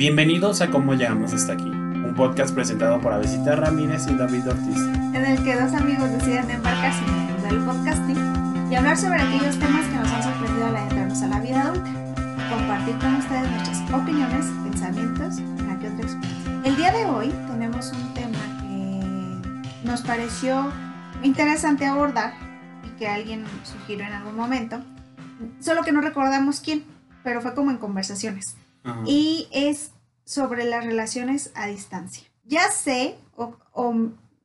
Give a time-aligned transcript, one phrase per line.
[0.00, 4.78] Bienvenidos a Cómo Llegamos Hasta Aquí, un podcast presentado por Avesita Ramírez y David Ortiz.
[4.78, 9.20] en el que dos amigos deciden embarcarse en el mundo del podcasting y hablar sobre
[9.20, 11.90] aquellos temas que nos han sorprendido al adentrarnos a la vida adulta.
[12.48, 16.60] Compartir con ustedes nuestras opiniones, pensamientos, una que otra experiencia.
[16.64, 20.72] El día de hoy tenemos un tema que nos pareció
[21.22, 22.32] interesante abordar
[22.86, 24.80] y que alguien sugirió en algún momento,
[25.60, 26.84] solo que no recordamos quién,
[27.22, 28.56] pero fue como en conversaciones.
[28.84, 29.02] Ajá.
[29.06, 29.92] Y es
[30.24, 32.24] sobre las relaciones a distancia.
[32.44, 33.92] Ya sé, o, o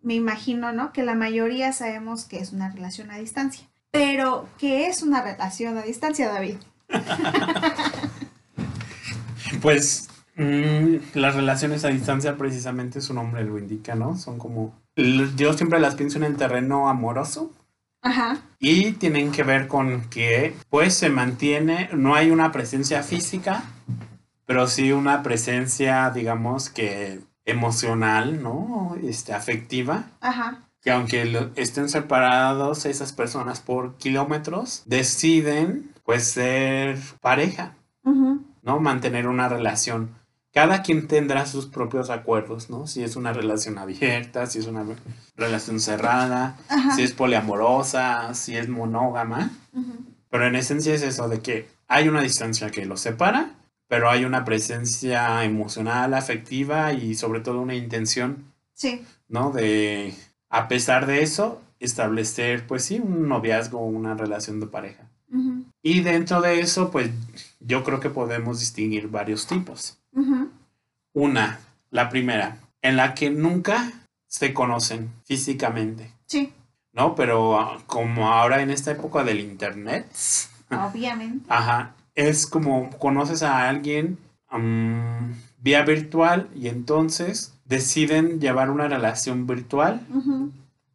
[0.01, 0.93] me imagino, ¿no?
[0.93, 3.67] Que la mayoría sabemos que es una relación a distancia.
[3.91, 6.57] Pero, ¿qué es una relación a distancia, David?
[9.61, 14.17] Pues mm, las relaciones a distancia, precisamente su nombre lo indica, ¿no?
[14.17, 14.75] Son como.
[14.95, 17.51] Yo siempre las pienso en el terreno amoroso.
[18.01, 18.37] Ajá.
[18.59, 23.63] Y tienen que ver con que, pues, se mantiene, no hay una presencia física,
[24.45, 28.95] pero sí una presencia, digamos que emocional, ¿no?
[29.03, 30.05] Este, afectiva.
[30.21, 30.61] Ajá.
[30.81, 37.73] que aunque lo- estén separados esas personas por kilómetros, deciden pues ser pareja,
[38.03, 38.79] ¿no?
[38.79, 40.11] Mantener una relación.
[40.53, 42.85] Cada quien tendrá sus propios acuerdos, ¿no?
[42.85, 44.95] Si es una relación abierta, si es una re-
[45.35, 46.91] relación cerrada, Ajá.
[46.95, 49.49] si es poliamorosa, si es monógama.
[49.73, 49.93] ujú.
[50.29, 53.51] Pero en esencia es eso de que hay una distancia que los separa,
[53.95, 59.05] pero hay una presencia emocional, afectiva y sobre todo una intención Sí.
[59.29, 59.51] ¿no?
[59.51, 60.13] De,
[60.49, 65.09] a pesar de eso, establecer, pues sí, un noviazgo, una relación de pareja.
[65.81, 67.09] Y dentro de eso, pues
[67.61, 69.97] yo creo que podemos distinguir varios tipos.
[71.13, 73.93] Una, la primera, en la que nunca
[74.27, 76.51] se conocen físicamente, Sí,
[76.91, 77.15] ¿no?
[77.15, 80.05] Pero ah, como ahora en esta época del internet,
[80.69, 81.45] obviamente.
[81.49, 84.17] ajá, es como conoces a alguien
[85.59, 90.05] vía virtual y entonces deciden llevar una relación virtual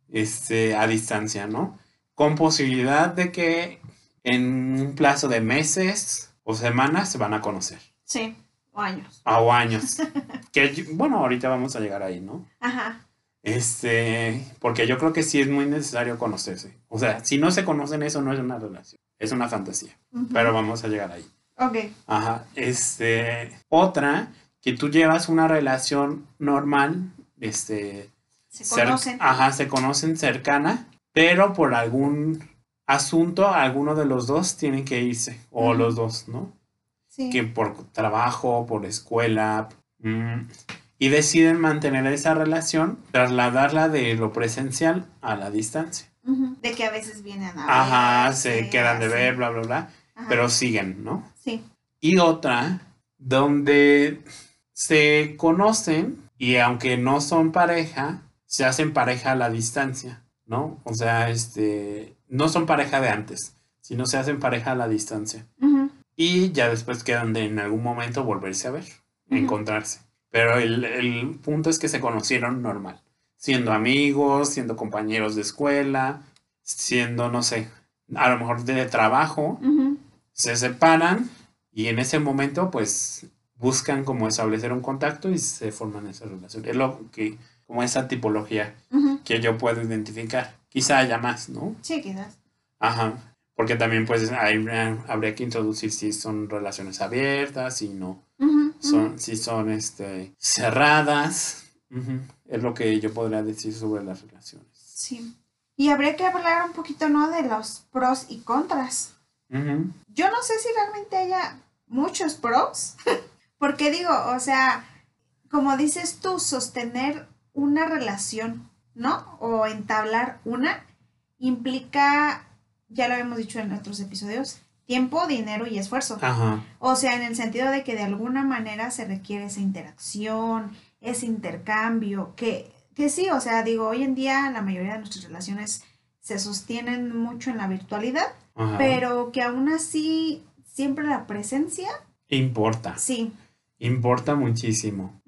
[0.08, 1.78] este, a distancia, ¿no?
[2.14, 3.80] Con posibilidad de que
[4.24, 7.78] en un plazo de meses o semanas se van a conocer.
[8.04, 8.36] Sí,
[8.72, 9.22] o años.
[9.24, 9.98] Ah, O años.
[10.52, 12.46] que bueno, ahorita vamos a llegar ahí, ¿no?
[12.60, 13.06] Ajá.
[13.42, 16.76] Este, porque yo creo que sí es muy necesario conocerse.
[16.88, 19.96] O sea, si no se conocen, eso no es una relación, es una fantasía.
[20.32, 21.24] Pero vamos a llegar ahí.
[21.56, 21.76] Ok.
[22.08, 22.46] Ajá.
[22.56, 28.10] Este, otra, que tú llevas una relación normal, este,
[28.48, 29.18] Se conocen.
[29.20, 32.48] ajá, se conocen cercana, pero por algún
[32.86, 36.52] asunto, alguno de los dos tienen que irse, o los dos, ¿no?
[37.08, 37.30] Sí.
[37.30, 40.48] Que por trabajo, por escuela, mm,
[40.98, 46.09] y deciden mantener esa relación, trasladarla de lo presencial a la distancia.
[46.22, 49.14] De que a veces vienen a Ajá, verse, se quedan de así.
[49.14, 50.26] ver, bla, bla, bla, Ajá.
[50.28, 51.24] pero siguen, ¿no?
[51.42, 51.64] Sí.
[52.00, 52.80] Y otra,
[53.18, 54.22] donde
[54.72, 60.78] se conocen y aunque no son pareja, se hacen pareja a la distancia, ¿no?
[60.84, 65.46] O sea, este, no son pareja de antes, sino se hacen pareja a la distancia.
[66.16, 68.84] Y ya después quedan de en algún momento volverse a ver,
[69.30, 70.00] encontrarse.
[70.30, 73.00] Pero el, el punto es que se conocieron normal,
[73.40, 76.20] siendo amigos, siendo compañeros de escuela,
[76.62, 77.68] siendo, no sé,
[78.14, 79.58] a lo mejor de trabajo,
[80.32, 81.30] se separan
[81.72, 86.64] y en ese momento pues buscan como establecer un contacto y se forman esa relación.
[86.66, 88.74] Es lo que, como esa tipología
[89.24, 90.54] que yo puedo identificar.
[90.68, 91.74] Quizá haya más, ¿no?
[91.80, 92.38] Sí, quizás.
[92.78, 93.14] Ajá.
[93.54, 94.64] Porque también pues hay-
[95.08, 98.22] habría que introducir si son relaciones abiertas, si no,
[98.80, 101.69] son, si son este, cerradas.
[102.46, 104.68] Es lo que yo podría decir sobre las relaciones.
[104.72, 105.36] Sí.
[105.76, 107.30] Y habría que hablar un poquito, ¿no?
[107.30, 109.14] De los pros y contras.
[109.48, 112.96] Yo no sé si realmente haya muchos pros.
[113.58, 114.84] Porque digo, o sea,
[115.50, 119.36] como dices tú, sostener una relación, ¿no?
[119.40, 120.84] O entablar una
[121.38, 122.44] implica,
[122.88, 126.18] ya lo hemos dicho en otros episodios, tiempo, dinero y esfuerzo.
[126.20, 126.62] Ajá.
[126.78, 131.26] O sea, en el sentido de que de alguna manera se requiere esa interacción, ese
[131.26, 135.84] intercambio, que, que sí, o sea, digo, hoy en día la mayoría de nuestras relaciones
[136.20, 138.76] se sostienen mucho en la virtualidad, Ajá.
[138.78, 141.88] pero que aún así siempre la presencia,
[142.28, 142.96] Importa.
[142.98, 143.32] sí.
[143.82, 145.18] Importa muchísimo.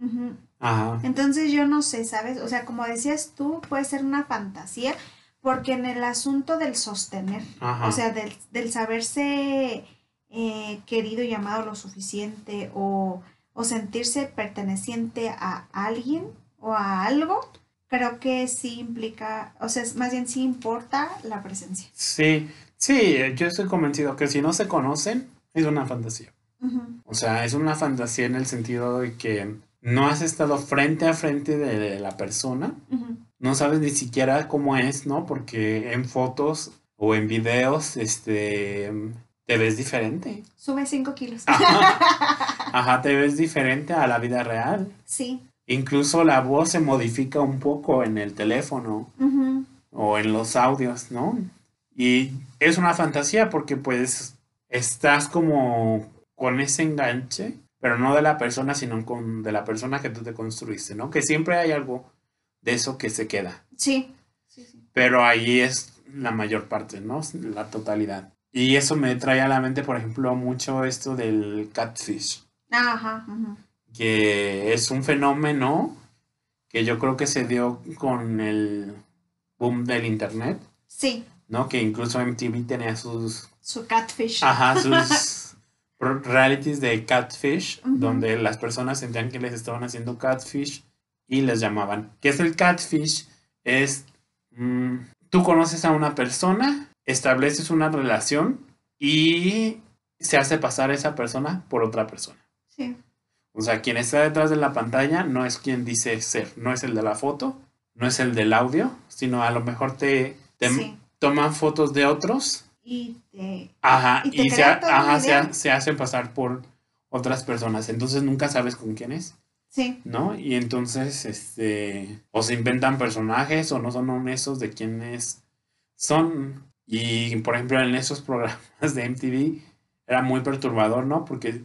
[0.60, 1.00] Ajá.
[1.02, 2.38] Entonces yo no sé, ¿sabes?
[2.38, 4.94] O sea, como decías tú, puede ser una fantasía,
[5.40, 7.88] porque en el asunto del sostener, Ajá.
[7.88, 9.84] o sea, del, del saberse
[10.28, 13.22] eh, querido y amado lo suficiente o,
[13.54, 16.24] o sentirse perteneciente a alguien
[16.60, 17.40] o a algo,
[17.88, 21.88] creo que sí implica, o sea, es- más bien sí importa la presencia.
[21.92, 26.32] Sí, sí, yo estoy convencido que si no se conocen, es una fantasía.
[27.04, 31.14] O sea, es una fantasía en el sentido de que no has estado frente a
[31.14, 32.74] frente de la persona,
[33.40, 35.26] no sabes ni siquiera cómo es, ¿no?
[35.26, 38.92] Porque en fotos o en videos, este,
[39.46, 40.42] te ves diferente.
[40.56, 41.42] Sube 5 kilos.
[41.46, 41.98] Ajá,
[42.72, 44.90] Ajá, te ves diferente a la vida real.
[45.04, 45.40] Sí.
[45.66, 49.08] Incluso la voz se modifica un poco en el teléfono
[49.90, 51.38] o en los audios, ¿no?
[51.94, 54.34] Y es una fantasía porque pues
[54.68, 60.00] estás como con ese enganche, pero no de la persona, sino con de la persona
[60.00, 61.10] que tú te construiste, ¿no?
[61.10, 62.10] Que siempre hay algo
[62.62, 64.12] de eso que se queda, Sí.
[64.48, 64.82] Sí, sí.
[64.92, 67.20] pero ahí es la mayor parte, ¿no?
[67.54, 68.32] La totalidad.
[68.52, 73.24] Y eso me trae a la mente, por ejemplo, mucho esto del catfish, Ajá.
[73.94, 75.96] que es un fenómeno
[76.68, 78.94] que yo creo que se dio con el
[79.58, 81.24] boom del internet, Sí.
[81.48, 81.68] ¿no?
[81.68, 84.42] Que incluso MTV tenía sus, Su catfish.
[84.44, 85.56] ajá, sus
[85.98, 90.84] realities de catfish, donde las personas sentían que les estaban haciendo catfish
[91.26, 92.10] y les llamaban.
[92.20, 93.28] ¿Qué es el catfish?
[93.64, 94.04] Es,
[94.50, 94.96] mm,
[95.30, 98.60] tú conoces a una persona, estableces una relación
[98.98, 99.78] y
[100.20, 102.38] se hace pasar esa persona por otra persona.
[102.68, 102.96] Sí.
[103.52, 106.82] O sea, quien está detrás de la pantalla no es quien dice ser, no es
[106.84, 107.60] el de la foto,
[107.94, 110.96] no es el del audio, sino a lo mejor te, te Sí.
[111.18, 113.70] toman fotos de otros, Y te.
[113.82, 116.62] ajá, Y te y, se, ajá, se hacen pasar por
[117.10, 119.34] otras personas, entonces nunca sabes con quién es,
[119.68, 120.00] Sí.
[120.04, 120.34] ¿no?
[120.38, 125.42] Y entonces, este, o se inventan personajes o no son honestos de quiénes
[125.94, 126.71] son.
[126.86, 128.58] Y, por ejemplo, en esos programas
[128.94, 129.62] de MTV
[130.06, 131.24] era muy perturbador, ¿no?
[131.24, 131.64] Porque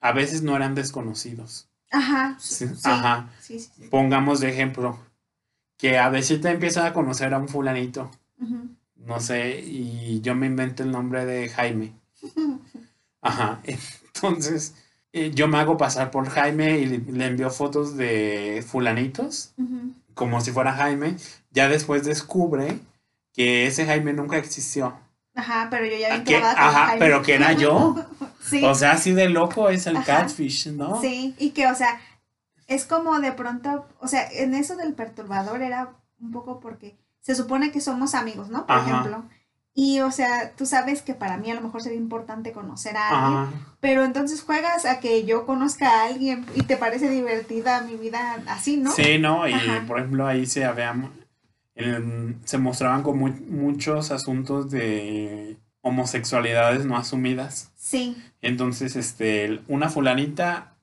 [0.00, 1.68] a veces no eran desconocidos.
[1.90, 2.36] Ajá.
[2.38, 2.74] Sí, Sí.
[2.84, 3.30] ajá.
[3.40, 3.88] Sí, sí, sí.
[3.88, 4.98] Pongamos de ejemplo
[5.76, 8.10] que a veces te empieza a conocer a un fulanito,
[8.96, 11.92] no sé, y yo me invento el nombre de Jaime.
[13.20, 13.60] Ajá.
[14.14, 14.74] Entonces,
[15.12, 19.54] eh, yo me hago pasar por Jaime y le, envío fotos de fulanitos,
[20.14, 21.16] como si fuera Jaime.
[21.50, 22.78] Ya después descubre
[23.34, 24.96] que ese Jaime nunca existió.
[25.34, 26.98] Ajá, pero yo ya bien Que- clavada con ajá, Jaime.
[27.04, 27.96] pero que era yo.
[28.44, 28.62] Sí.
[28.62, 30.04] O sea, así de loco es el Ajá.
[30.18, 31.00] catfish, ¿no?
[31.00, 31.98] Sí, y que, o sea,
[32.66, 37.34] es como de pronto, o sea, en eso del perturbador era un poco porque se
[37.34, 38.66] supone que somos amigos, ¿no?
[38.66, 38.90] Por Ajá.
[38.90, 39.24] ejemplo.
[39.72, 43.08] Y, o sea, tú sabes que para mí a lo mejor sería importante conocer a
[43.08, 43.76] alguien, Ajá.
[43.80, 48.42] pero entonces juegas a que yo conozca a alguien y te parece divertida mi vida
[48.46, 48.92] así, ¿no?
[48.92, 49.48] Sí, ¿no?
[49.48, 49.84] Y Ajá.
[49.88, 50.94] por ejemplo ahí se había,
[51.74, 57.70] en- se mostraban mu- muchos asuntos de homosexualidades no asumidas.
[57.76, 60.74] Sí, Entonces, este, una fulanita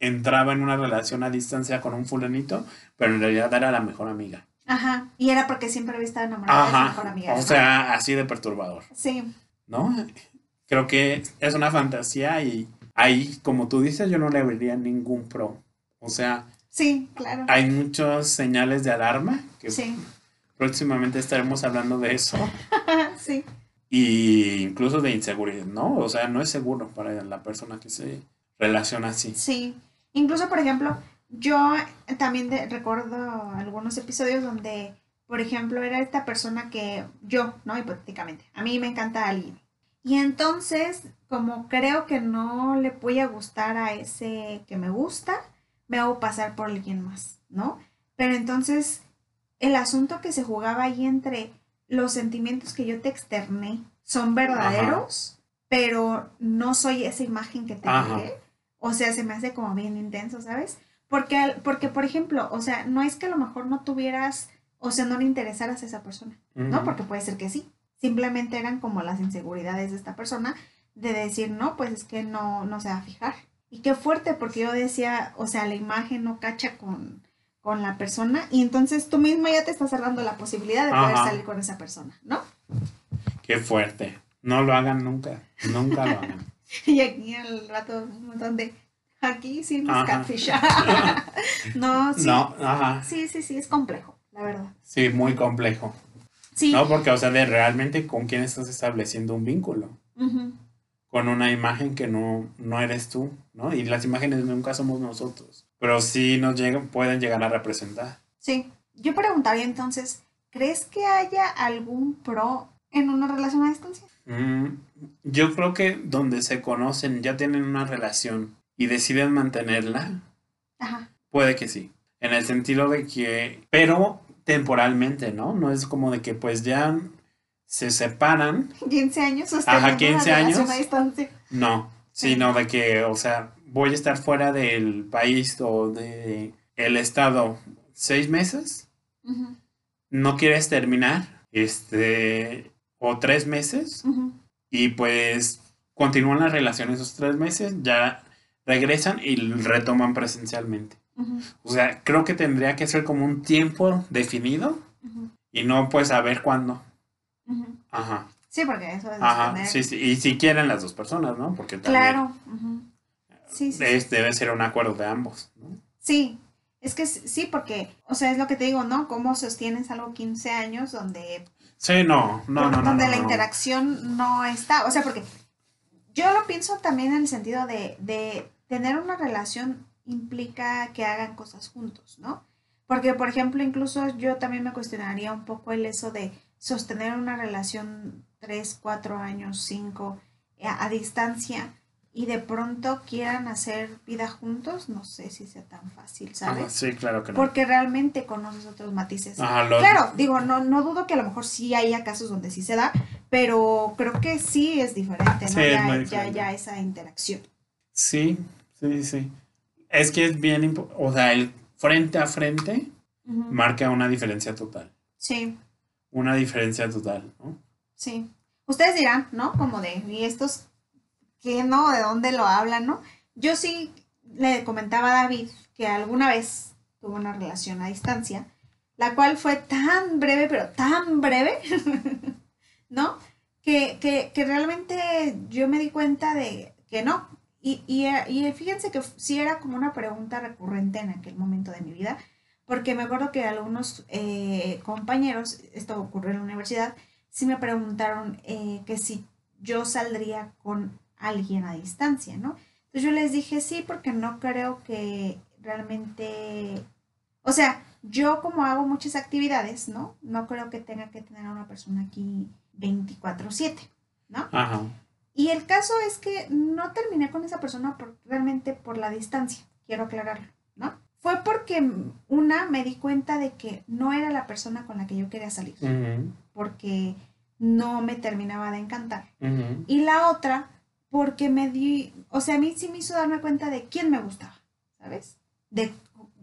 [0.00, 2.64] entraba en una relación a distancia con un fulanito,
[2.96, 4.44] pero en realidad era la mejor amiga.
[4.66, 5.08] ajá.
[5.18, 7.34] Y era porque siempre había estado enamorada de su mejor amiga.
[7.34, 9.24] O sea, así de perturbador, Sí,
[9.66, 10.06] ¿no?
[10.68, 15.28] Creo que es una fantasía y ahí, como tú dices, yo no le vería ningún
[15.28, 15.56] pro.
[16.00, 17.46] O sea, sí, claro.
[17.48, 19.96] hay muchos señales de alarma que Sí,
[20.58, 22.36] próximamente estaremos hablando de eso.
[23.16, 23.44] sí.
[23.90, 25.96] Y incluso de inseguridad, ¿no?
[25.96, 28.20] O sea, no es seguro para la persona que se
[28.58, 29.34] relaciona así.
[29.34, 29.74] Sí,
[30.12, 30.98] incluso por ejemplo,
[31.30, 31.74] yo
[32.18, 34.94] también de- recuerdo algunos episodios donde,
[35.26, 37.78] por ejemplo, era esta persona que yo, ¿no?
[37.78, 39.58] Hipotéticamente, a mí me encanta alguien.
[40.04, 45.34] Y entonces, como creo que no le voy a gustar a ese que me gusta,
[45.86, 47.78] me hago pasar por alguien más, ¿no?
[48.16, 49.02] Pero entonces,
[49.60, 51.52] el asunto que se jugaba ahí entre
[51.88, 55.38] los sentimientos que yo te externé son verdaderos,
[55.68, 58.34] pero no soy esa imagen que te dejé.
[58.78, 60.78] O sea, se me hace como bien intenso, ¿sabes?
[61.08, 64.90] Porque, porque, por ejemplo, o sea, no es que a lo mejor no tuvieras, o
[64.90, 66.84] sea, no le interesaras a esa persona, ¿no?
[66.84, 67.70] Porque puede ser que sí.
[67.96, 70.54] Simplemente eran como las inseguridades de esta persona
[70.94, 73.34] de decir, no, pues es que no, no se va a fijar.
[73.70, 77.22] Y qué fuerte, porque yo decía, o sea, la imagen no cacha con,
[77.68, 81.16] con la persona y entonces tú mismo ya te estás cerrando la posibilidad de poder
[81.16, 81.24] Ajá.
[81.26, 82.40] salir con esa persona, ¿no?
[83.42, 84.18] Qué fuerte.
[84.40, 85.42] No lo hagan nunca.
[85.70, 86.46] Nunca lo hagan.
[86.86, 88.72] Y aquí al rato un montón de,
[89.20, 90.06] aquí sí nos Ajá.
[90.06, 90.50] catfish.
[91.74, 92.24] no, sí.
[92.24, 93.04] No, ajá.
[93.04, 94.72] Sí, sí, sí, es complejo, la verdad.
[94.82, 95.94] Sí, muy complejo.
[96.54, 96.72] Sí.
[96.72, 99.90] No, porque, o sea, de realmente con quién estás estableciendo un vínculo.
[101.08, 103.74] Con una imagen que no, no eres tú, ¿no?
[103.74, 105.67] Y las imágenes nunca somos nosotros.
[105.78, 108.18] Pero sí nos llegan, pueden llegar a representar.
[108.38, 108.70] Sí.
[108.94, 114.06] Yo preguntaría entonces, ¿crees que haya algún pro en una relación a distancia?
[114.26, 114.66] Mm,
[115.22, 120.20] yo creo que donde se conocen, ya tienen una relación y deciden mantenerla,
[120.80, 121.08] Ajá.
[121.30, 121.92] puede que sí.
[122.20, 125.52] En el sentido de que, pero temporalmente, ¿no?
[125.54, 126.98] No es como de que pues ya
[127.66, 130.70] se separan, 15 años Ajá, 15 una relación años.
[130.70, 131.30] a distancia.
[131.50, 136.96] no, Sino de que, o sea, voy a estar fuera del país o de el
[136.96, 137.58] estado
[137.92, 138.88] seis meses.
[140.10, 144.04] No quieres terminar, este, o tres meses.
[144.70, 145.60] Y pues
[145.94, 148.22] continúan las relaciones esos tres meses, ya
[148.66, 150.96] regresan y retoman presencialmente.
[151.64, 154.78] O sea, creo que tendría que ser como un tiempo definido
[155.52, 156.80] y no pues saber cuándo.
[157.90, 158.28] Ajá.
[158.50, 159.52] Sí, porque eso es Ajá.
[159.54, 159.96] tener- Sí, sí.
[159.96, 161.54] Y si quieren las dos personas, ¿no?
[161.54, 162.32] Porque también Claro.
[163.48, 165.80] Sí, sí, es- debe ser un acuerdo de ambos, ¿no?
[166.00, 166.38] Sí,
[166.80, 169.08] es que sí, porque, o sea, es lo que te digo, ¿no?
[169.08, 171.44] ¿Cómo sostienes algo 15 años donde,
[171.76, 173.22] Sí, no, no, no, donde no, la no.
[173.22, 174.86] interacción no está?
[174.86, 175.22] O sea, porque
[176.14, 181.36] yo lo pienso también en el sentido de, de tener una relación implica que hagan
[181.36, 182.44] cosas juntos, ¿no?
[182.86, 187.36] Porque, por ejemplo, incluso yo también me cuestionaría un poco el eso de sostener una
[187.36, 190.20] relación 3, 4 años, 5
[190.62, 191.74] a, a distancia
[192.20, 196.64] y de pronto quieran hacer vida juntos, no sé si sea tan fácil, ¿sabes?
[196.64, 197.36] Ajá, sí, claro que no.
[197.36, 199.38] porque realmente conoces otros matices.
[199.38, 202.50] Ajá, lo- Claro, digo, no, no dudo que a lo mejor sí haya casos donde
[202.50, 202.92] sí se da,
[203.30, 205.48] pero creo que sí es diferente, ¿no?
[205.48, 206.32] Sí, es ya, muy ya, diferente.
[206.38, 207.40] ya esa interacción.
[207.92, 208.36] Sí,
[208.80, 209.30] sí, sí.
[209.88, 212.88] Es que es bien, o sea, el frente a frente
[213.24, 214.90] marca una diferencia total.
[215.18, 215.56] Sí,
[216.10, 217.56] Una diferencia total, ¿no?
[217.94, 218.28] sí.
[218.66, 219.52] Ustedes dirán, ¿no?
[219.52, 220.67] Como de, ¿y estos
[221.40, 221.90] qué, no?
[221.90, 223.02] ¿De dónde lo hablan, no?
[223.34, 223.92] Yo sí
[224.34, 228.46] le comentaba a David que alguna vez tuvo una relación a distancia,
[228.96, 231.58] la cual fue tan breve, pero tan breve,
[232.88, 233.18] ¿no?
[233.62, 237.28] Que, que, que realmente yo me di cuenta de que no.
[237.60, 241.80] Y, y, y fíjense que sí era como una pregunta recurrente en aquel momento de
[241.80, 242.18] mi vida,
[242.64, 246.96] porque me acuerdo que algunos eh, compañeros, esto ocurrió en la universidad,
[247.30, 249.26] sí me preguntaron eh, que si
[249.60, 252.56] yo saldría con alguien a distancia, ¿no?
[252.86, 256.84] Entonces yo les dije sí, porque no creo que realmente,
[257.42, 260.16] o sea, yo como hago muchas actividades, ¿no?
[260.22, 262.48] No creo que tenga que tener a una persona aquí
[262.78, 263.90] 24/7,
[264.28, 264.48] ¿no?
[264.52, 264.82] Ajá.
[265.34, 269.64] Y el caso es que no terminé con esa persona por, realmente por la distancia,
[269.86, 270.94] quiero aclararlo, ¿no?
[271.20, 271.88] Fue porque
[272.28, 275.50] una me di cuenta de que no era la persona con la que yo quería
[275.50, 275.76] salir,
[276.52, 277.14] porque
[277.58, 279.28] no me terminaba de encantar.
[279.40, 279.84] ujú.
[279.86, 280.70] Y la otra,
[281.10, 284.20] porque me di, o sea, a mí sí me hizo darme cuenta de quién me
[284.20, 284.54] gustaba,
[284.98, 285.36] ¿sabes?
[285.70, 285.92] De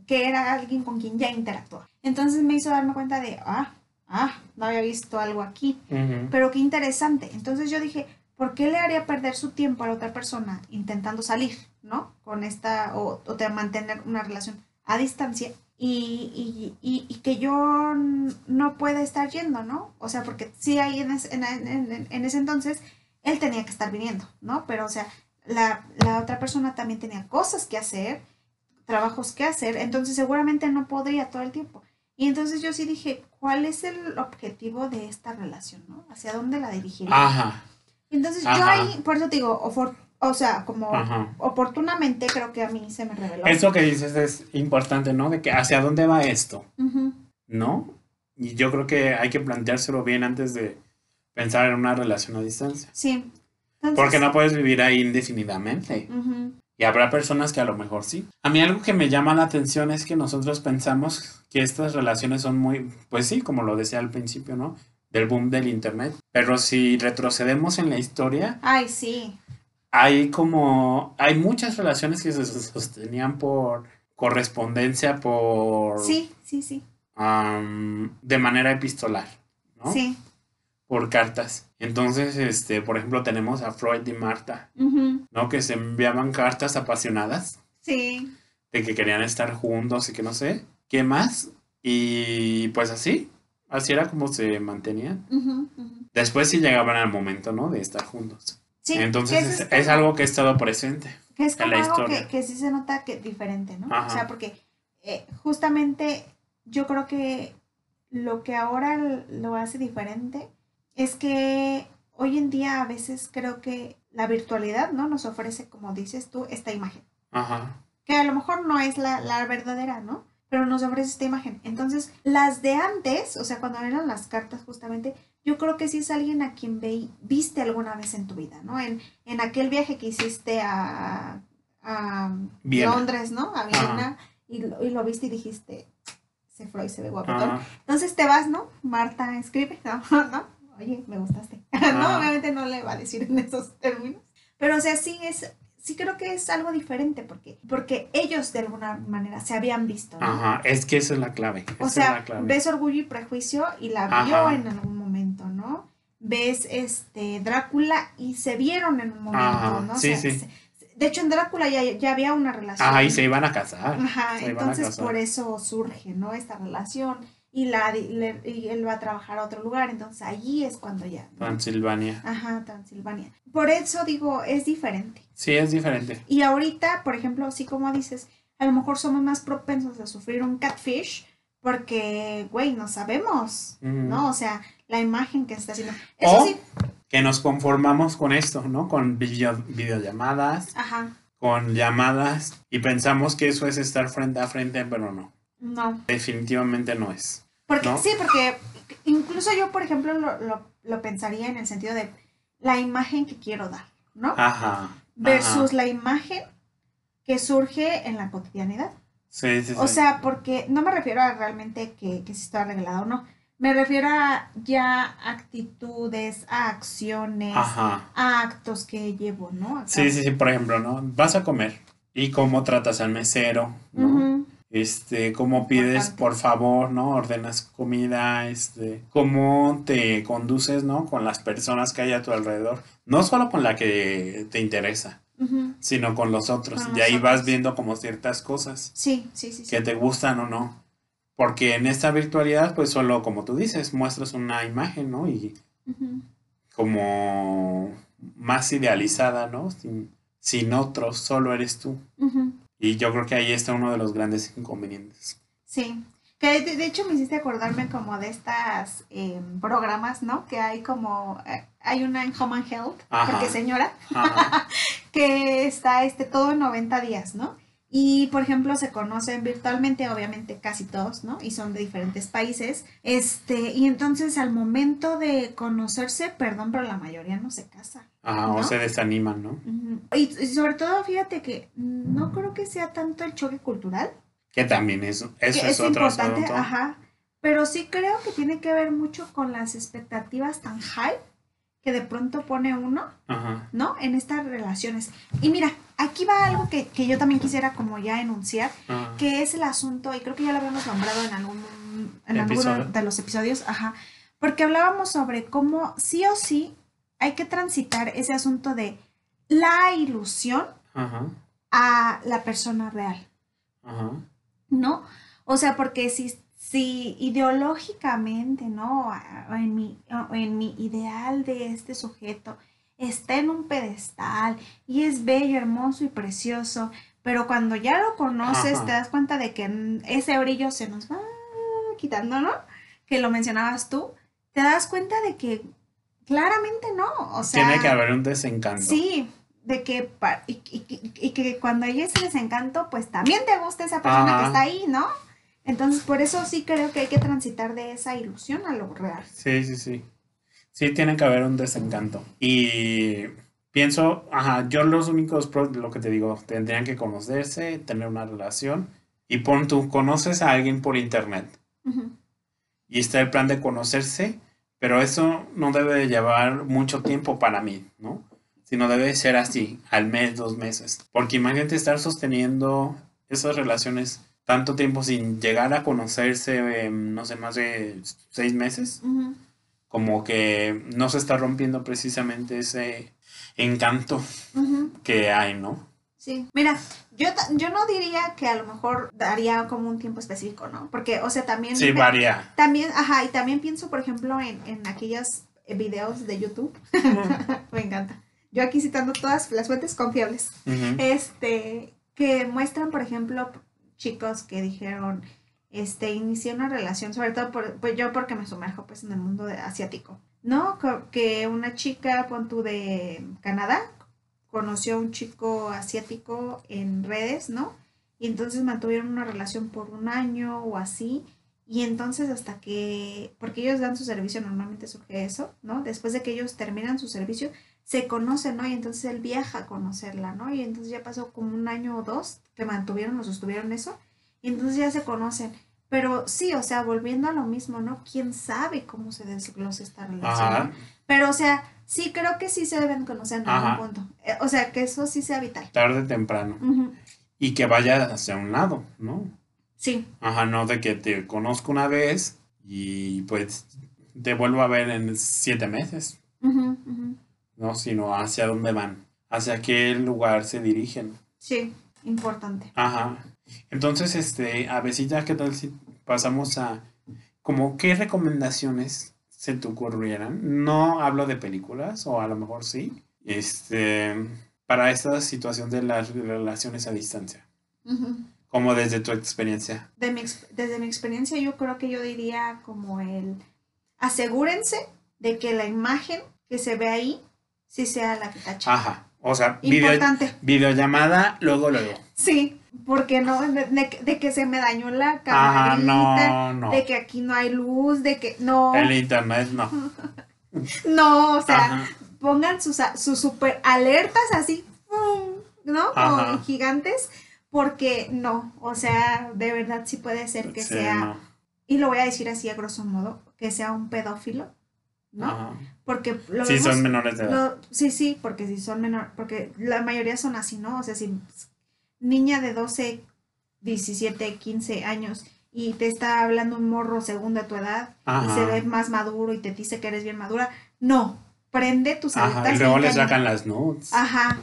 [0.07, 1.89] que era alguien con quien ya interactuaba.
[2.03, 3.73] Entonces me hizo darme cuenta de, ah,
[4.07, 5.79] ah, no había visto algo aquí,
[6.31, 7.29] pero qué interesante.
[7.33, 8.05] Entonces yo dije,
[8.37, 12.11] ¿por qué le haría perder su tiempo a la otra persona intentando salir, ¿no?
[12.23, 17.37] Con esta, o, o de mantener una relación a distancia y, y, y, y que
[17.37, 17.95] yo
[18.47, 19.91] no pueda estar yendo, ¿no?
[19.99, 22.81] O sea, porque sí ahí en, en- en- en ese entonces
[23.25, 24.65] él tenía que estar viniendo, ¿no?
[24.65, 25.05] Pero, o sea,
[25.45, 28.21] la, la otra persona también tenía cosas que hacer,
[28.85, 31.81] trabajos que hacer, entonces seguramente no podría todo el tiempo.
[32.15, 36.05] Y entonces yo sí dije, ¿cuál es el objetivo de esta relación, no?
[36.09, 37.13] ¿Hacia dónde la dirigiría?
[37.13, 37.63] Ajá.
[38.09, 41.33] Entonces yo ahí, por eso te digo, ofor- o sea, como Ajá.
[41.39, 43.45] oportunamente creo que a mí se me reveló.
[43.45, 45.29] Eso que dices es importante, ¿no?
[45.29, 46.63] De que hacia dónde va esto,
[47.47, 47.89] ¿no?
[48.37, 50.77] Y yo creo que hay que planteárselo bien antes de
[51.35, 52.89] pensar en una relación a distancia.
[52.91, 53.31] Sí.
[53.83, 56.09] Entonces, Porque no puedes vivir ahí indefinidamente.
[56.77, 58.27] Y habrá personas que a lo mejor sí.
[58.41, 62.41] A mí algo que me llama la atención es que nosotros pensamos que estas relaciones
[62.41, 64.75] son muy, pues sí, como lo decía al principio, ¿no?
[65.11, 66.15] Del boom del Internet.
[66.31, 69.37] Pero si retrocedemos en la historia, Ay, sí.
[69.91, 73.83] hay como, hay muchas relaciones que se sostenían por
[74.15, 76.83] correspondencia, por, Sí, sí, sí.
[77.15, 79.27] am, de manera epistolar,
[79.83, 79.93] ¿no?
[79.93, 80.17] Sí.
[80.87, 81.67] Por cartas.
[81.79, 85.49] Entonces, este, por ejemplo, tenemos a Freud y Marta, ¿no?
[85.49, 88.31] Que se enviaban cartas apasionadas Sí.
[88.71, 91.49] de que querían estar juntos y que no sé, ¿qué más?
[91.81, 93.29] Y pues así,
[93.69, 95.25] así era como se mantenían.
[96.13, 97.69] Después sí llegaban al momento, ¿no?
[97.69, 98.61] De estar juntos.
[98.81, 101.09] Sí, Entonces es, algo que ha estado presente.
[101.35, 102.21] que es en la algo historia.
[102.21, 103.87] que, que sí se nota que diferente, ¿no?
[103.93, 104.07] Ajá.
[104.07, 104.53] O sea, porque
[105.01, 106.23] eh, justamente
[106.65, 107.55] yo creo que
[108.11, 108.97] lo que ahora
[109.29, 110.47] lo hace diferente
[110.95, 115.07] es que hoy en día a veces creo que la virtualidad, ¿no?
[115.07, 117.03] Nos ofrece, como dices tú, esta imagen.
[117.31, 117.81] Ajá.
[118.05, 120.23] que a lo mejor no es la, la verdadera, ¿no?
[120.47, 121.59] Pero nos ofrece esta imagen.
[121.63, 125.97] Entonces, las de antes, o sea, cuando eran las cartas justamente, yo creo que sí
[125.97, 128.79] es alguien a quien ve, viste alguna vez en tu vida, ¿no?
[128.79, 131.41] En, en aquel viaje que hiciste a,
[131.81, 132.35] a.
[132.63, 133.53] Londres, ¿no?
[133.55, 135.87] A Viena, y lo, y lo viste y dijiste,
[136.47, 137.59] se fue y se ve guapetón.
[137.81, 138.69] Entonces te vas, ¿no?
[138.81, 140.01] Marta escribe, ¿no?
[140.31, 140.54] ¿no?
[140.79, 141.59] Oye, me gustaste.
[141.71, 144.21] no, obviamente no le va a decir en esos términos.
[144.57, 145.51] Pero, o sea, sí es,
[145.81, 150.19] sí creo que es algo diferente porque, porque ellos de alguna manera se habían visto.
[150.19, 150.25] ¿no?
[150.25, 151.65] Ajá, es que esa es la clave.
[151.79, 152.47] O sea, clave.
[152.47, 154.55] ves Orgullo y Prejuicio y la vio Ajá.
[154.55, 155.89] en algún momento, ¿no?
[156.19, 159.93] Ves este Drácula y se vieron en un momento, Ajá, ¿no?
[159.93, 160.39] O sí, sea, sí.
[160.39, 160.49] se-
[160.95, 162.87] de hecho, en Drácula ya, ya había una relación.
[162.87, 163.99] Ajá, y se iban a casar.
[163.99, 165.03] Ajá, se iban a entonces casar.
[165.05, 166.33] por eso surge, ¿no?
[166.33, 167.17] Esta relación
[167.57, 171.05] y, la, le- y él va a trabajar a otro lugar, entonces allí es cuando
[171.05, 171.29] ya.
[171.37, 172.21] Transilvania.
[172.25, 173.31] Ajá, Transilvania.
[173.53, 175.21] Por eso digo, es diferente.
[175.33, 176.21] Sí, es diferente.
[176.27, 178.27] Y ahorita, por ejemplo, así como dices,
[178.59, 181.25] a lo mejor somos más propensos a sufrir un catfish
[181.61, 183.77] porque, güey, no sabemos.
[183.81, 184.29] ¿no?
[184.29, 185.93] O sea, la imagen que se está haciendo.
[186.17, 186.57] Eso O- sí,
[187.07, 188.87] Que nos conformamos con esto, ¿no?
[188.89, 191.09] Con video, videollamadas, ajá,
[191.39, 195.31] con llamadas, y pensamos que eso es estar frente a frente, pero no.
[195.59, 196.01] no.
[196.07, 197.44] Definitivamente no es.
[197.65, 197.97] Porque, ¿No?
[197.97, 198.57] Sí, porque
[199.05, 202.09] incluso yo, por ejemplo, lo, lo, lo pensaría en el sentido de
[202.59, 204.33] la imagen que quiero dar, ¿no?
[204.37, 204.89] Ajá.
[205.15, 205.75] Versus ajá.
[205.75, 206.43] la imagen
[207.23, 208.91] que surge en la cotidianidad.
[209.29, 209.75] Sí, sí, sí.
[209.77, 213.25] O sea, porque no me refiero a realmente que, que si está arreglado o no.
[213.57, 218.09] Me refiero a ya actitudes, a acciones, Ajá.
[218.13, 219.83] a actos que llevo, ¿no?
[219.87, 221.01] Sí, sí, sí, por ejemplo, ¿no?
[221.01, 221.79] Vas a comer
[222.13, 224.34] y cómo tratas al mesero, ¿no?
[224.75, 227.11] Este, cómo pides, por favor, ¿no?
[227.11, 231.05] Ordenas comida, este, cómo te conduces, ¿no?
[231.05, 232.83] Con las personas que hay a tu alrededor.
[233.05, 235.21] No solo con la que te interesa,
[235.79, 236.83] sino con los otros.
[236.83, 239.63] Con y ahí vas viendo como ciertas cosas Sí, sí, sí.
[239.63, 239.69] sí.
[239.73, 240.83] que te gustan o no.
[241.37, 245.29] Porque en esta virtualidad, pues solo, como tú dices, muestras una imagen, ¿no?
[245.29, 245.53] Y
[246.75, 247.91] como
[248.35, 249.71] más idealizada, ¿no?
[249.71, 251.97] Sin, sin otros, solo eres tú.
[252.79, 255.41] Y yo creo que ahí está uno de los grandes inconvenientes.
[255.65, 256.03] Sí.
[256.37, 260.45] Que de, de hecho me hiciste acordarme como de estas eh, programas, ¿no?
[260.45, 263.31] Que hay como, eh, hay una en Home and Health, Ajá.
[263.31, 264.67] porque señora, Ajá.
[265.13, 267.55] que está este todo en 90 días, ¿no?
[267.89, 271.37] Y por ejemplo se conocen virtualmente, obviamente casi todos, ¿no?
[271.41, 272.85] Y son de diferentes países.
[273.03, 278.07] Este, y entonces al momento de conocerse, perdón, pero la mayoría no se casa.
[278.23, 278.55] Ajá, ¿No?
[278.55, 279.49] o se desaniman, ¿no?
[279.51, 280.01] Ujú.
[280.15, 284.09] y, y sobre todo, fíjate que no creo que sea tanto el choque cultural,
[284.51, 286.55] Que también es, eso que es, es otro importante, asunto.
[286.55, 286.97] ajá,
[287.39, 291.15] pero sí creo que tiene que ver mucho con las expectativas tan high
[291.83, 293.69] que de pronto pone uno Ajá.
[293.71, 293.95] ¿no?
[294.01, 295.11] En estas relaciones.
[295.43, 298.71] Y mira, aquí va algo que, que yo también quisiera como ya enunciar,
[299.17, 301.63] que es el asunto, y creo que ya lo habíamos nombrado en algún
[302.27, 303.93] en alguno de los episodios, ajá,
[304.39, 306.75] porque hablábamos sobre cómo sí o sí
[307.19, 308.99] hay que transitar ese asunto de
[309.47, 311.27] la ilusión Ajá.
[311.71, 313.27] a la persona real,
[313.83, 314.11] Ajá.
[314.69, 315.03] ¿no?
[315.45, 319.11] O sea, porque si, si ideológicamente, ¿no?
[319.49, 319.99] En mi,
[320.31, 322.57] en mi ideal de este sujeto
[322.97, 326.91] está en un pedestal y es bello, hermoso y precioso,
[327.23, 328.85] pero cuando ya lo conoces Ajá.
[328.85, 331.19] te das cuenta de que ese brillo se nos va
[331.97, 332.51] quitando, ¿no?
[333.05, 334.11] Que lo mencionabas tú,
[334.53, 335.61] te das cuenta de que
[336.25, 337.65] claramente no, o sea...
[337.67, 338.81] Tiene que haber un desencanto.
[338.85, 339.29] Sí,
[339.63, 340.11] de que,
[340.47, 344.39] y, y- y que cuando hay ese desencanto, pues también te gusta esa persona Ajá.
[344.39, 345.05] que está ahí, ¿no?
[345.63, 349.23] Entonces, por eso sí creo que hay que transitar de esa ilusión a lo real.
[349.33, 350.05] Sí, sí, sí.
[350.75, 352.21] Sí, tiene que haber un desencanto.
[352.37, 353.27] Y
[353.71, 358.89] pienso, ajá, yo los únicos lo que te digo, tendrían que conocerse, tener una relación.
[359.29, 361.45] Y pon tú, conoces a alguien por internet.
[362.89, 364.37] Y está el plan de conocerse,
[364.77, 368.21] pero eso no debe de llevar mucho tiempo para mí, ¿no?
[368.65, 370.99] Sino debe ser así, al mes, dos meses.
[371.13, 372.97] Porque imagínate estar sosteniendo
[373.29, 378.99] esas relaciones tanto tiempo sin llegar a conocerse, eh, no sé, más de seis meses.
[379.05, 379.35] ujú.
[379.87, 383.13] Como que no se está rompiendo precisamente ese
[383.55, 384.23] encanto
[385.03, 385.87] que hay, ¿no?
[386.17, 386.79] Sí, mira,
[387.11, 390.89] yo, yo no diría que a lo mejor daría como un tiempo específico, ¿no?
[390.89, 391.77] Porque, o sea, también...
[391.77, 392.51] Sí, varía.
[392.55, 396.75] También, ajá, y también pienso, por ejemplo, en, en aquellos eh, videos de YouTube.
[397.71, 398.21] me encanta.
[398.51, 400.49] Yo aquí citando todas las fuentes confiables.
[400.97, 403.51] Este, que muestran, por ejemplo,
[403.97, 405.23] chicos que dijeron,
[405.75, 409.19] este, inicié una relación, sobre todo por, pues yo porque me sumerjo pues en el
[409.19, 410.79] mundo asiático, ¿no?
[411.11, 413.81] Que una chica, pon de Canadá,
[414.47, 417.73] conoció a un chico asiático en redes, ¿no?
[418.17, 421.25] Y entonces mantuvieron una relación por un año o así.
[421.67, 425.83] Y entonces hasta que, porque ellos dan su servicio, normalmente surge eso, ¿no?
[425.83, 427.51] Después de que ellos terminan su servicio,
[427.83, 428.65] se conocen, ¿no?
[428.65, 430.53] Y entonces él viaja a conocerla, ¿no?
[430.53, 433.97] Y entonces ya pasó como un año o dos que mantuvieron o sostuvieron eso.
[434.41, 435.51] Y entonces ya se conocen.
[435.89, 438.03] Pero sí, o sea, volviendo a lo mismo, ¿no?
[438.11, 440.53] ¿Quién sabe cómo se desglosa esta relación?
[440.53, 440.71] Ajá.
[441.05, 443.73] Pero, o sea, sí creo que sí se deben conocer en Ajá.
[443.73, 444.09] algún punto.
[444.25, 445.69] Eh, o sea, que eso sí sea vital.
[445.71, 446.57] Tarde o temprano.
[447.37, 449.25] Y que vaya hacia un lado, ¿no?
[449.77, 453.67] Sí, Ajá, no de que te conozco una vez y pues
[454.19, 456.19] te vuelvo a ver en siete meses.
[456.41, 457.75] ¿no?
[457.75, 461.17] Sino hacia dónde van, hacia qué lugar se dirigen.
[461.37, 462.71] sí, importante.
[462.75, 463.17] Ajá.
[463.69, 465.73] Entonces, este, a Besita, ¿qué tal si
[466.05, 466.83] pasamos a
[467.41, 470.63] como qué recomendaciones se te ocurrieran?
[470.63, 474.15] No hablo de películas, o a lo mejor sí, este,
[474.65, 477.45] para esta situación de las relaciones a distancia,
[478.47, 479.91] como desde tu experiencia.
[479.97, 483.35] De mi desde mi experiencia, yo creo que yo diría como el
[483.97, 484.77] asegúrense
[485.19, 487.21] de que la imagen que se ve ahí
[487.67, 488.73] sí sea la que tacha.
[488.73, 489.07] Ajá.
[489.27, 489.99] O sea, video,
[490.41, 491.91] videollamada, luego, luego.
[492.13, 496.71] Sí, porque no, de, que se me dañó la Ajá, camarita, no, no.
[496.71, 499.69] de que aquí no hay luz, de que no, El internet no.
[500.87, 501.87] no, o sea, Ajá.
[502.19, 504.65] pongan sus, sus super alertas así.
[505.63, 505.93] ¿no?
[505.93, 507.09] Como gigantes,
[507.49, 511.17] porque no, o sea, de verdad sí puede ser que Sí, sea, no.
[511.65, 514.53] y lo voy a decir así a grosso modo, que sea un pedófilo,
[515.11, 515.25] ¿no?
[515.25, 515.53] Ajá.
[515.83, 517.55] Porque lo Sí, vemos- son menores de edad.
[517.55, 520.79] lo- sí, sí, porque si son menor, porque la mayoría son así, ¿no?
[520.79, 521.13] O sea, si
[522.07, 523.03] niña de 12,
[523.61, 527.01] 17, 15 años y te está hablando un morro
[527.33, 530.49] de tu edad y se ve más maduro y te dice que eres bien madura,
[530.79, 531.17] no,
[531.51, 532.25] prende tus Ajá.
[532.41, 532.55] alertas.
[532.55, 533.03] Y luego cambia.
[533.03, 533.93] sacan las nudes.
[533.93, 534.37] Ajá,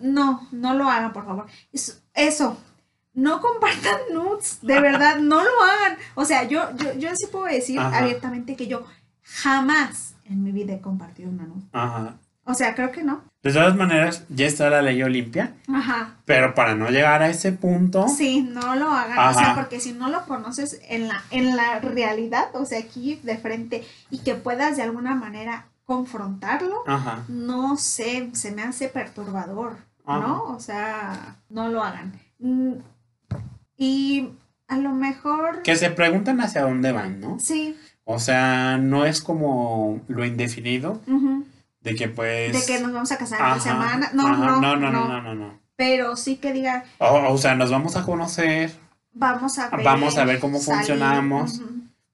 [0.00, 1.46] no, no lo hagan, por favor.
[1.72, 2.58] Es- eso,
[3.14, 5.96] no compartan nudes, de verdad, no lo hagan.
[6.16, 7.98] O sea, yo, yo, yo sí puedo decir Ajá.
[8.00, 8.84] abiertamente que yo
[9.22, 11.62] jamás en mi vida he compartido una nude.
[11.72, 12.16] Ajá.
[12.44, 13.22] O sea, creo que no.
[13.42, 16.16] De todas maneras, ya está la ley Olimpia, Ajá.
[16.24, 19.30] pero para no llegar a ese punto, Sí, no lo hagan.
[19.30, 19.54] O sea, Ajá.
[19.54, 23.84] porque si no lo conoces en la, en la realidad, o sea, aquí de frente,
[24.10, 29.76] y que puedas de alguna manera confrontarlo, ajá, no sé, se me hace perturbador,
[30.06, 30.44] ¿no?
[30.44, 32.12] O sea, no lo hagan.
[32.38, 32.74] Mm,
[33.76, 34.28] Y
[34.68, 37.38] a lo mejor, que se preguntan hacia dónde van, ¿no?
[37.40, 41.44] sí, O sea, no es como lo indefinido ujú,
[41.82, 42.52] de que pues...
[42.52, 44.14] de que nos vamos a casar en Ajá, tres semanas.
[44.14, 45.60] No, ajá, no, no, no, no, no, no, no.
[45.76, 48.72] Pero sí que diga, O, o sea, nos vamos a conocer,
[49.12, 49.84] vamos a ver.
[49.84, 51.60] Vamos a ver cómo salir, funcionamos.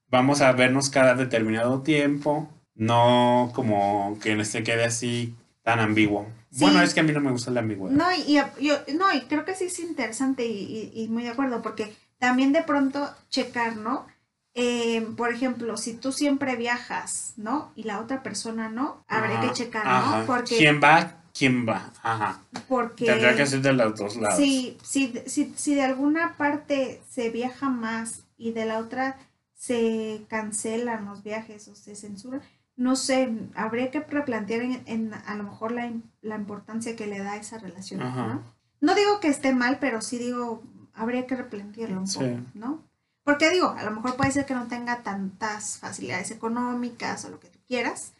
[0.09, 6.25] vamos a vernos cada determinado tiempo, no como que se quede así tan ambiguo.
[6.51, 6.61] Sí.
[6.61, 7.95] Bueno, es que a mí no me gusta la ambigüedad.
[7.95, 11.23] No, y, y- yo, no, y creo que sí es interesante y, y- y muy
[11.23, 14.07] de acuerdo, porque también de pronto checar, ¿no?
[14.61, 17.71] Eh, por ejemplo, si tú siempre viajas, ¿no?
[17.75, 20.25] Y la otra persona no, habría Ajá, que checar, ¿no?
[20.25, 21.15] Porque, ¿Quién va?
[21.33, 21.91] ¿Quién va?
[22.03, 22.41] Ajá.
[22.67, 24.35] porque Tendrá que ser de los dos lados.
[24.37, 29.17] si, si, si, si de alguna parte se viaja más y de la otra
[29.53, 32.41] se cancelan los viajes o se censuran,
[32.75, 35.91] no sé, habría que replantear en, en a lo mejor la,
[36.21, 38.27] la importancia que le da a esa relación, Ajá.
[38.27, 38.43] ¿no?
[38.81, 42.19] No digo que esté mal, pero sí digo, habría que replantearlo un Sí.
[42.19, 42.88] poco, ¿no?
[43.29, 47.39] Porque digo, a lo mejor puede ser que no tenga tantas facilidades económicas o lo
[47.39, 48.13] que tú quieras,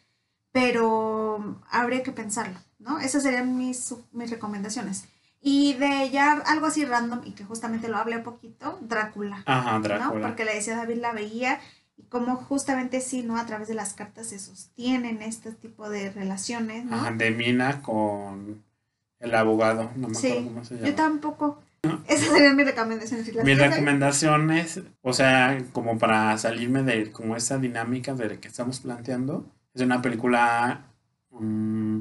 [0.52, 3.00] pero habría que pensarlo, ¿no?
[3.00, 5.06] Esas serían mis, mis recomendaciones.
[5.40, 9.72] Y de ya algo así random, y que justamente lo hablé un poquito, Drácula, Ajá,
[9.72, 9.80] ¿no?
[9.80, 10.28] Drácula.
[10.28, 11.58] Porque le decía David la veía
[11.96, 13.36] y cómo justamente sí, ¿no?
[13.36, 16.94] A través de las cartas se sostienen este tipo de relaciones, ¿no?
[16.96, 18.62] Ajá, de Mina con
[19.18, 19.90] el abogado.
[19.96, 20.94] No me acuerdo Sí, cómo se yo llama.
[20.96, 21.62] tampoco.
[22.08, 23.26] Esas serían mis recomendaciones.
[23.26, 28.36] Si Mi recomendación es, o sea, como para salirme de como esa dinámica de la
[28.36, 30.82] que estamos planteando, es una película
[31.30, 32.00] mm,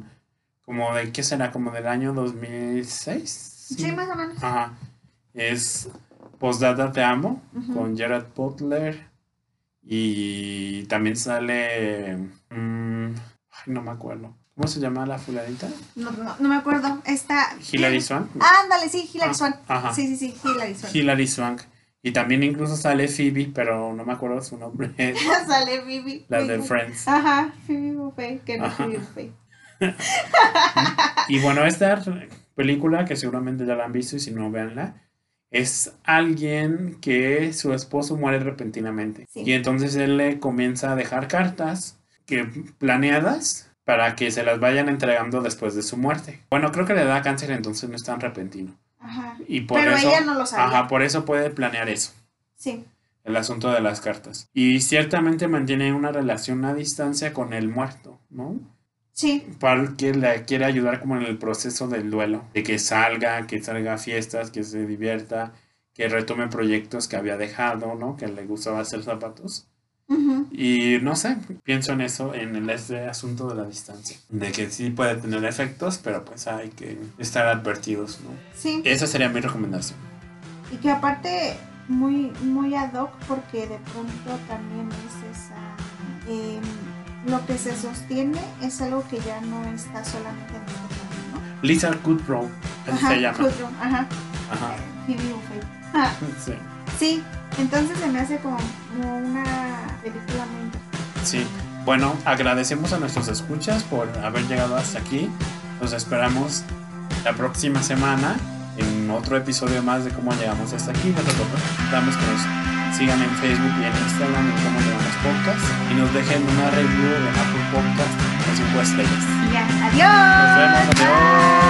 [0.65, 1.51] como de, ¿qué será?
[1.51, 3.75] Como del año 2006.
[3.77, 4.43] Sí, más o menos.
[4.43, 4.73] Ajá.
[5.33, 5.89] Es
[6.39, 7.41] Postdata Te Amo
[7.73, 9.07] con Gerard Butler
[9.83, 12.17] y también sale,
[12.49, 13.05] mm,
[13.51, 14.35] ay, no me acuerdo.
[14.59, 15.69] ¿Cómo se llama la fulanita?
[15.95, 17.01] No, no, no me acuerdo.
[17.05, 17.47] Está.
[17.71, 18.27] Hilary Swank.
[18.61, 19.55] Ándale, sí, Hilary Ah, Swank.
[19.69, 19.93] ajá.
[19.93, 20.95] Sí, sí, sí, Hilary Swank.
[20.95, 21.61] Hilary Swank.
[22.03, 24.91] Y también incluso sale Phoebe, pero no me acuerdo su nombre.
[25.47, 26.25] Sale Vivi.
[26.27, 27.07] la de Friends.
[27.07, 28.83] Ajá, Phoebe Buffay, que no Ajá.
[28.83, 29.33] Phoebe Buffay.
[31.29, 32.01] Y bueno, esta
[32.53, 34.95] película, que seguramente ya la han visto y si no, véanla,
[35.51, 39.25] es alguien que su esposo muere repentinamente.
[39.29, 39.43] Sí.
[39.45, 42.43] Y entonces él le comienza a dejar cartas que
[42.77, 46.41] planeadas para que se las vayan entregando después de su muerte.
[46.51, 48.77] Bueno, creo que le da cáncer, entonces no es tan repentino.
[48.99, 49.35] Ajá.
[49.47, 50.65] Y por Pero eso, ella no lo sabía.
[50.67, 52.13] Ajá, por eso puede planear eso.
[52.55, 52.85] Sí.
[53.23, 54.47] el asunto de las cartas.
[54.53, 58.59] Y ciertamente mantiene una relación a distancia con el muerto, ¿no?
[59.11, 59.43] Sí.
[59.59, 63.59] Para que le quiere ayudar como en el proceso del duelo, de que salga, que
[63.63, 65.53] salga a fiestas, que se divierta,
[65.95, 68.17] que retome proyectos que había dejado, ¿no?
[68.17, 69.65] Que le gustaba hacer zapatos.
[70.51, 74.17] Y no sé, pienso en eso, en el este asunto de la distancia.
[74.29, 78.31] De que sí puede tener efectos, pero pues hay que estar advertidos, ¿no?
[78.55, 78.81] Sí.
[78.85, 79.99] Esa sería mi recomendación.
[80.71, 81.55] Y que aparte
[81.87, 85.55] muy, muy ad hoc porque de pronto también es esa...
[86.27, 86.61] em,
[87.27, 90.87] lo que se sostiene es algo que ya no está solamente en nuestro
[91.61, 92.01] plano, ¿no?
[92.01, 92.49] Kudrow,
[92.87, 93.37] así se llama.
[93.37, 94.07] Kudrow, ajá.
[94.51, 94.75] Ajá,
[95.07, 95.59] Buffay.
[95.91, 96.13] Ah,
[96.45, 96.53] sí.
[96.99, 97.23] sí,
[97.59, 98.57] entonces se me hace como,
[98.89, 99.43] como una
[100.01, 101.25] película muy interesante.
[101.25, 101.45] Sí.
[101.85, 105.29] Bueno, agradecemos a nuestros escuchas por haber llegado hasta aquí.
[105.81, 106.63] Los esperamos
[107.23, 108.35] la próxima semana
[108.77, 111.09] en otro episodio más de cómo llegamos hasta aquí.
[111.09, 111.47] Nosotros
[111.91, 116.13] damos que nos sigan en Facebook y en Instagram en cómo llegamos podcast y nos
[116.13, 119.23] dejen una review en Apple Podcast con 5 estrellas.
[119.49, 120.39] Y ya, adiós.
[120.43, 121.68] Nos vemos, adiós.